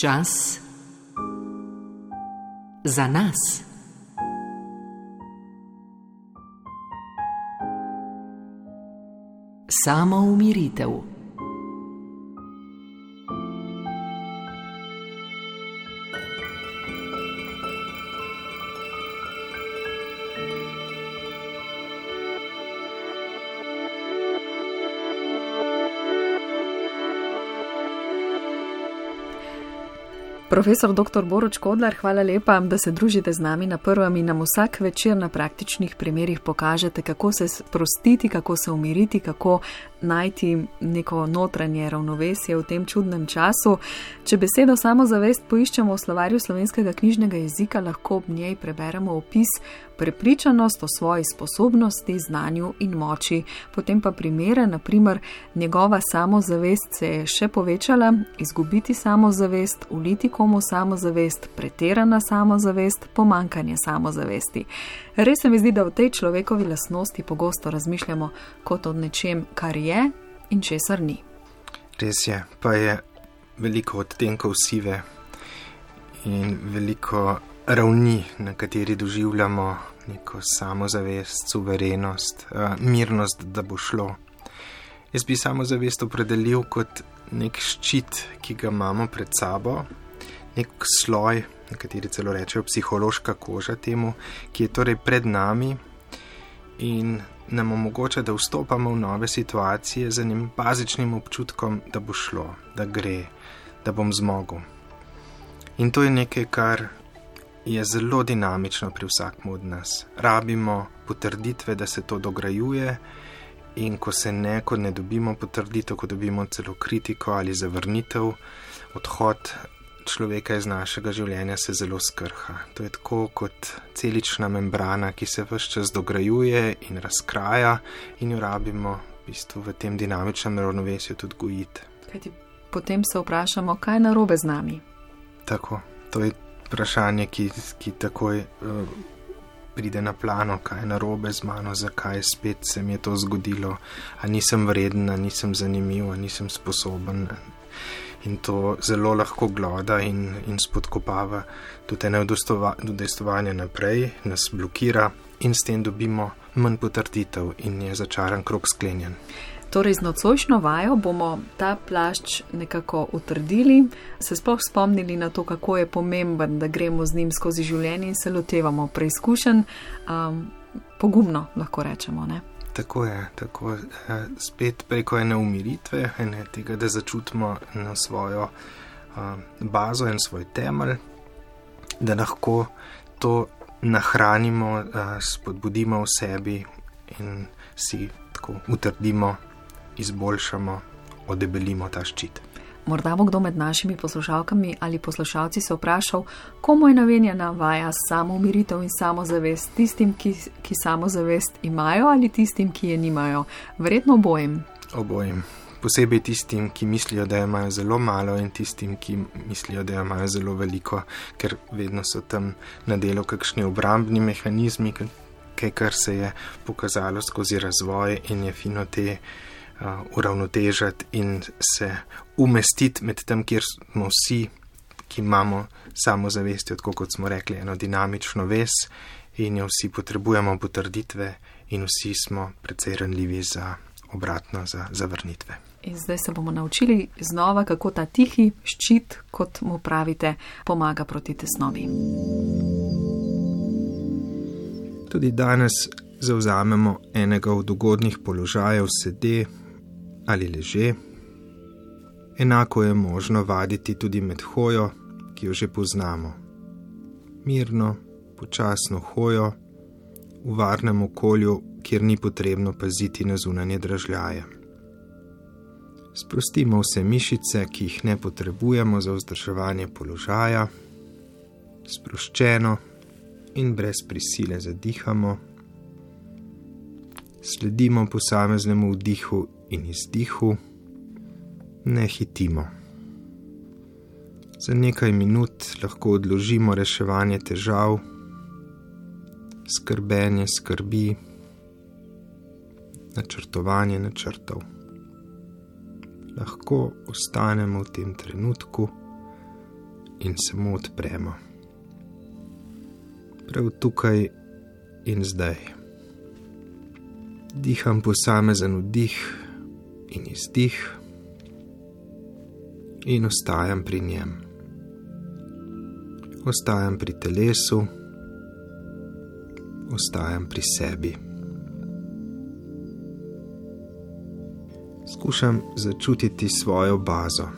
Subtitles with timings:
[0.00, 0.60] Čas
[2.84, 3.62] za nas.
[9.84, 11.15] Samo umiritev.
[30.48, 31.24] Profesor dr.
[31.24, 35.16] Boruč Kodlar, hvala lepa, da se družite z nami na prvem in nam vsak večer
[35.16, 39.58] na praktičnih primerih pokažete, kako se sprostiti, kako se umiriti, kako
[40.00, 43.78] najti neko notranje ravnovesje v tem čudnem času.
[44.24, 49.48] Če besedo samozavest poiščemo v slovarju slovenskega knjižnega jezika, lahko ob njej preberemo opis
[49.96, 53.42] prepričanost o svoji sposobnosti, znanju in moči.
[53.74, 55.18] Potem pa primere, naprimer,
[55.54, 64.64] njegova samozavest se je še povečala, izgubiti samozavest, uliti komu samozavest, pretirana samozavest, pomankanje samozavesti.
[65.16, 68.30] Res se mi zdi, da v tej človekovi lasnosti pogosto razmišljamo
[68.64, 70.10] kot o nečem, kar je
[70.50, 71.16] in česar ni.
[71.96, 72.98] Res je, pa je
[73.56, 75.00] veliko odtenkov sive
[76.28, 84.14] in veliko ravni, na kateri doživljamo neko samozavest, suverenost, uh, mirnost, da bo šlo.
[85.12, 89.80] Jaz bi samozavest opredelil kot nek ščit, ki ga imamo pred sabo,
[90.56, 94.12] nek sloj, nekateri celo rečejo psihološka koža temu,
[94.52, 95.76] ki je torej pred nami
[96.78, 102.54] in nam omogoča, da vstopamo v nove situacije z enim bazičnim občutkom, da bo šlo,
[102.76, 103.26] da gre,
[103.84, 104.58] da bom zmogel.
[105.78, 106.86] In to je nekaj, kar
[107.64, 110.06] je zelo dinamično pri vsakem od nas.
[110.16, 112.96] Rabimo potrditve, da se to dograjuje,
[113.76, 118.32] in ko se ne, ko ne dobimo potrditev, ko dobimo celo kritiko ali zavrnitev,
[118.94, 119.52] odhod
[120.06, 122.54] človeka iz našega življenja se zelo skrha.
[122.74, 127.78] To je tako kot celična membrana, ki se vse čas dograjuje in razkraja,
[128.20, 131.80] in jo rabimo v, bistvu v tem dinamičnem ravnovesju tudi gojiti.
[132.70, 134.80] Potem se vprašamo, kaj je narobe z nami.
[135.44, 136.32] Tako, to je
[136.66, 138.88] vprašanje, ki, ki takoj uh,
[139.76, 143.76] pride na plano, kaj je narobe z mano, zakaj spet se mi je to zgodilo,
[144.20, 147.28] ali nisem vreden, ali nisem zanimiv, ali nisem sposoben.
[148.26, 151.42] In to zelo lahko gloda in, in spodkopava
[151.86, 152.24] tudi eno
[152.88, 155.10] udejstovanje naprej, nas blokira
[155.40, 159.14] in s tem dobimo manj potrditev in je začaran krok sklenjen.
[159.70, 163.84] Torej, z nocojšnjo vajo bomo ta plašč nekako utrdili,
[164.20, 168.14] se sploh spomnili na to, kako je pomemben, da gremo z njim skozi življenje in
[168.14, 169.64] se lotevamo preizkušen,
[170.08, 170.46] um,
[170.98, 172.26] pogumno lahko rečemo.
[172.26, 172.40] Ne?
[172.76, 173.78] Tako je, tako je.
[174.38, 178.48] Spet preko ene umiritve, ene tega, da začutimo na svojo
[179.16, 180.96] um, bazo in svoj temelj,
[182.00, 182.66] da lahko
[183.18, 183.46] to
[183.82, 184.84] nahranimo, uh,
[185.20, 186.64] spodbudimo v sebi
[187.18, 189.36] in si tako utrdimo
[189.96, 190.80] izboljšamo,
[191.28, 192.40] odebelimo ta ščit.
[192.86, 196.24] Morda bo kdo med našimi poslušalkami ali poslušalci se vprašal,
[196.60, 202.72] komu je namenjena vaja samo umiritev in samozavest, tistim, ki, ki samozavest imajo ali tistim,
[202.72, 203.44] ki je nimajo.
[203.78, 204.64] Verjetno obojim.
[204.94, 205.42] Obojim.
[205.82, 210.54] Posebej tistim, ki mislijo, da imajo zelo malo, in tistim, ki mislijo, da imajo zelo
[210.54, 211.02] veliko,
[211.36, 212.54] ker vedno so tam
[212.86, 214.92] na delu kakšni obrambni mehanizmi,
[215.56, 216.32] kaj kar se je
[216.64, 219.18] pokazalo skozi razvoj in je fino te
[220.16, 221.42] uravnotežiti in
[221.76, 221.96] se
[222.36, 224.48] umestiti med tem, kjer smo vsi,
[225.08, 225.66] ki imamo
[226.04, 228.70] samozavest, tako kot smo rekli, eno dinamično ves
[229.36, 231.34] in jo vsi potrebujemo potrditve,
[231.70, 233.74] in vsi smo precej ranljivi za
[234.12, 235.54] obratno, za zavrnitve.
[235.82, 241.34] In zdaj se bomo naučili znova, kako ta tihi ščit, kot mu pravite, pomaga proti
[241.34, 241.88] tesnobi.
[245.10, 245.72] Tudi danes
[246.20, 249.44] zauzamemo enega od ugodnih položajev sede
[250.26, 250.94] ali leže.
[252.38, 254.90] Enako je možno vaditi tudi med hojo,
[255.34, 256.32] ki jo že poznamo.
[257.44, 257.96] Mirno,
[258.36, 259.52] počasno hojo,
[260.44, 264.44] v varnem okolju, kjer ni potrebno paziti na zunanje dražljaje.
[266.14, 270.66] Sprostimo vse mišice, ki jih ne potrebujemo za vzdrževanje položaja,
[271.86, 272.76] sproščeno
[273.54, 275.36] in brez prisile zadihamo.
[277.46, 280.56] Sledimo posameznemu vdihu in izdihu,
[281.84, 282.64] ne hitimo.
[284.58, 287.98] Za nekaj minut lahko odložimo reševanje težav,
[289.76, 291.16] skrbenje skrbi,
[293.16, 293.98] načrtovanje
[300.20, 301.34] in se mu odpremo.
[303.48, 304.28] Prav tukaj
[305.04, 305.85] in zdaj.
[307.56, 309.16] Diham posamezen vdih
[310.08, 310.76] in izdih
[313.06, 314.32] in ostajam pri njem.
[316.46, 317.86] Ostajam pri telesu,
[319.92, 321.16] ostajam pri sebi.
[325.12, 327.48] Skušam začutiti svojo bazo.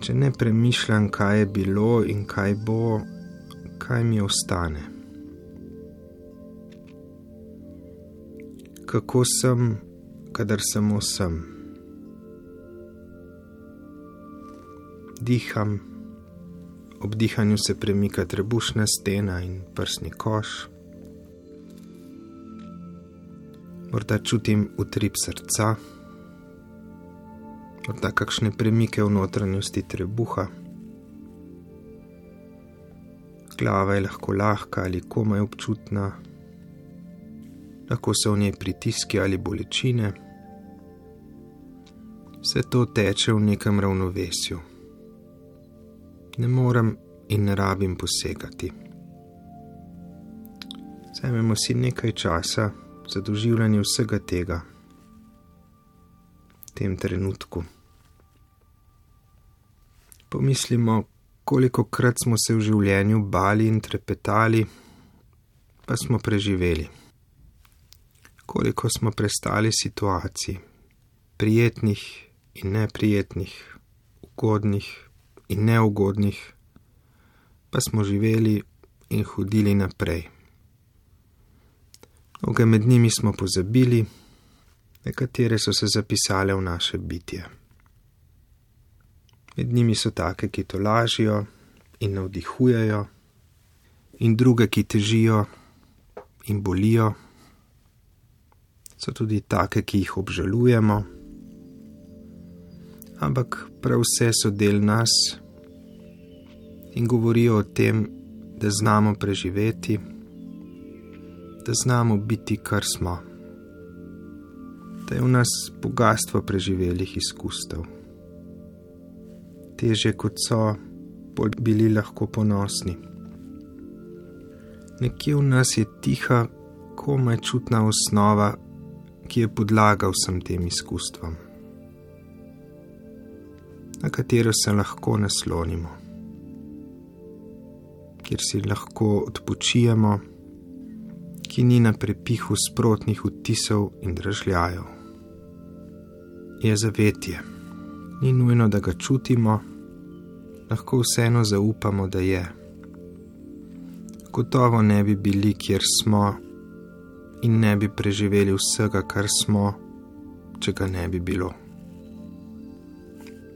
[0.00, 3.00] Če ne premišljam, kaj je bilo in kaj bo,
[3.78, 4.93] kaj mi ostane.
[8.94, 9.76] Kako sem,
[10.32, 11.42] kadar samo sem.
[15.20, 15.80] Diham,
[17.00, 20.68] ob dihanju se premika trebušna stena in prsni koš.
[23.92, 25.74] Morda čutim utrip srca,
[27.88, 30.46] morda kakšne premike v notranjosti trebuha.
[33.58, 36.12] Glava je lahko lahka ali komaj občutna,
[37.90, 40.12] lahko so v njej pritiski ali bolečine.
[42.40, 44.58] Vse to teče v nekem ravnovesju.
[46.38, 46.96] Ne morem
[47.28, 48.72] in ne rabim posegati.
[51.12, 52.70] Vzamemo si nekaj časa
[53.08, 54.60] za doživljanje vsega tega
[56.66, 57.64] v tem trenutku.
[60.28, 61.04] Pomislimo,
[61.44, 64.64] koliko krat smo se v življenju bali in trepetali,
[65.86, 67.03] pa smo preživeli.
[68.46, 70.56] Koliko smo prestali situacij,
[71.36, 73.76] prijetnih in neprijetnih,
[74.22, 75.08] ugodnih
[75.48, 76.54] in neugodnih,
[77.70, 78.62] pa smo živeli
[79.10, 80.28] in hodili naprej.
[82.42, 84.04] Mnoge med njimi smo pozabili,
[85.04, 87.44] nekatere so se zapisale v naše bitje.
[89.56, 91.44] Med njimi so take, ki to lažijo
[92.00, 93.06] in navdihujejo,
[94.18, 95.44] in druge, ki težijo
[96.46, 97.12] in bolijo.
[99.04, 100.96] So tudi take, ki jih obžalujemo,
[103.20, 105.12] ampak prav vse so del nas
[106.96, 108.06] in govorijo o tem,
[108.56, 109.98] da znamo preživeti,
[111.66, 113.18] da znamo biti, kar smo,
[115.08, 115.52] da je v nas
[115.82, 117.84] bogatstvo preživelih izkustev
[119.84, 120.74] teže kot so,
[121.36, 122.94] bolj bili lahko ponosni.
[125.02, 126.46] Nekje v nas je tiha,
[126.96, 128.54] komaj čutna osnova,
[129.34, 131.32] ki je podlaga vsem tem izkustvom,
[134.02, 135.88] na katero se lahko naslonimo,
[138.22, 140.12] kjer si lahko odpočijemo,
[141.48, 144.86] ki ni na prepihu sprotnih vtisov in držljajev.
[146.62, 147.42] Je zavetje,
[148.22, 149.58] ni nujno, da ga čutimo
[150.70, 152.46] lahko vseeno zaupamo, da je.
[154.32, 156.36] Gotovo ne bi bili, kjer smo,
[157.44, 159.72] in ne bi preživeli vsega, kar smo,
[160.60, 161.50] če ga ne bi bilo.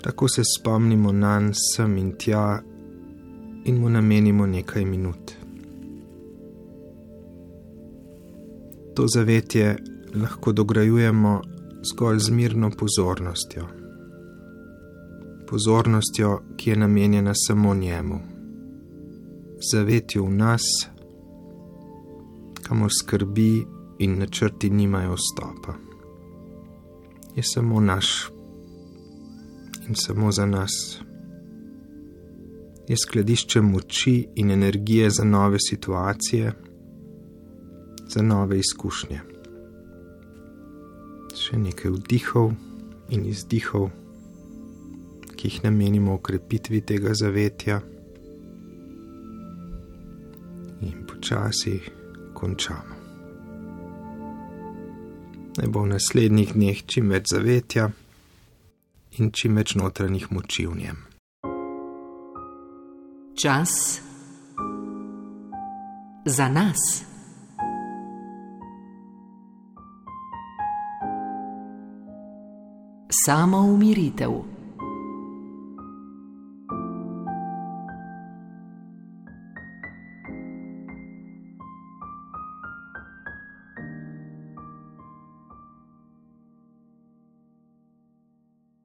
[0.02, 2.60] Tako se spomnimo na njega sem in tja
[3.64, 5.32] in mu namenimo nekaj minut.
[8.94, 9.76] To zavetje
[10.14, 11.40] lahko dograjujemo
[11.82, 13.78] zgolj z mirno pozornostjo
[15.50, 18.18] pozornostjo, ki je namenjena samo njemu,
[19.72, 20.62] zavetju v nas,
[22.62, 25.74] kamor skrbi in načrti nimajo stopa.
[27.36, 28.30] Je samo naš
[29.88, 31.00] in samo za nas.
[32.88, 36.52] Je skladišče moči in energije za nove situacije,
[38.08, 39.20] za nove izkušnje.
[41.36, 42.52] Še nekaj vdihov
[43.08, 43.90] in izdihov
[45.38, 47.80] ki jih namenimo ukrepitvi tega zavetja,
[50.82, 51.78] in počasi
[52.34, 52.97] končamo.
[55.58, 57.88] Naj bo v naslednjih dneh čim več zavetja
[59.18, 61.00] in čim več notranjih moči v njem.
[63.34, 63.72] Čas
[66.22, 66.84] za nas.
[73.24, 74.57] Samo umiritev.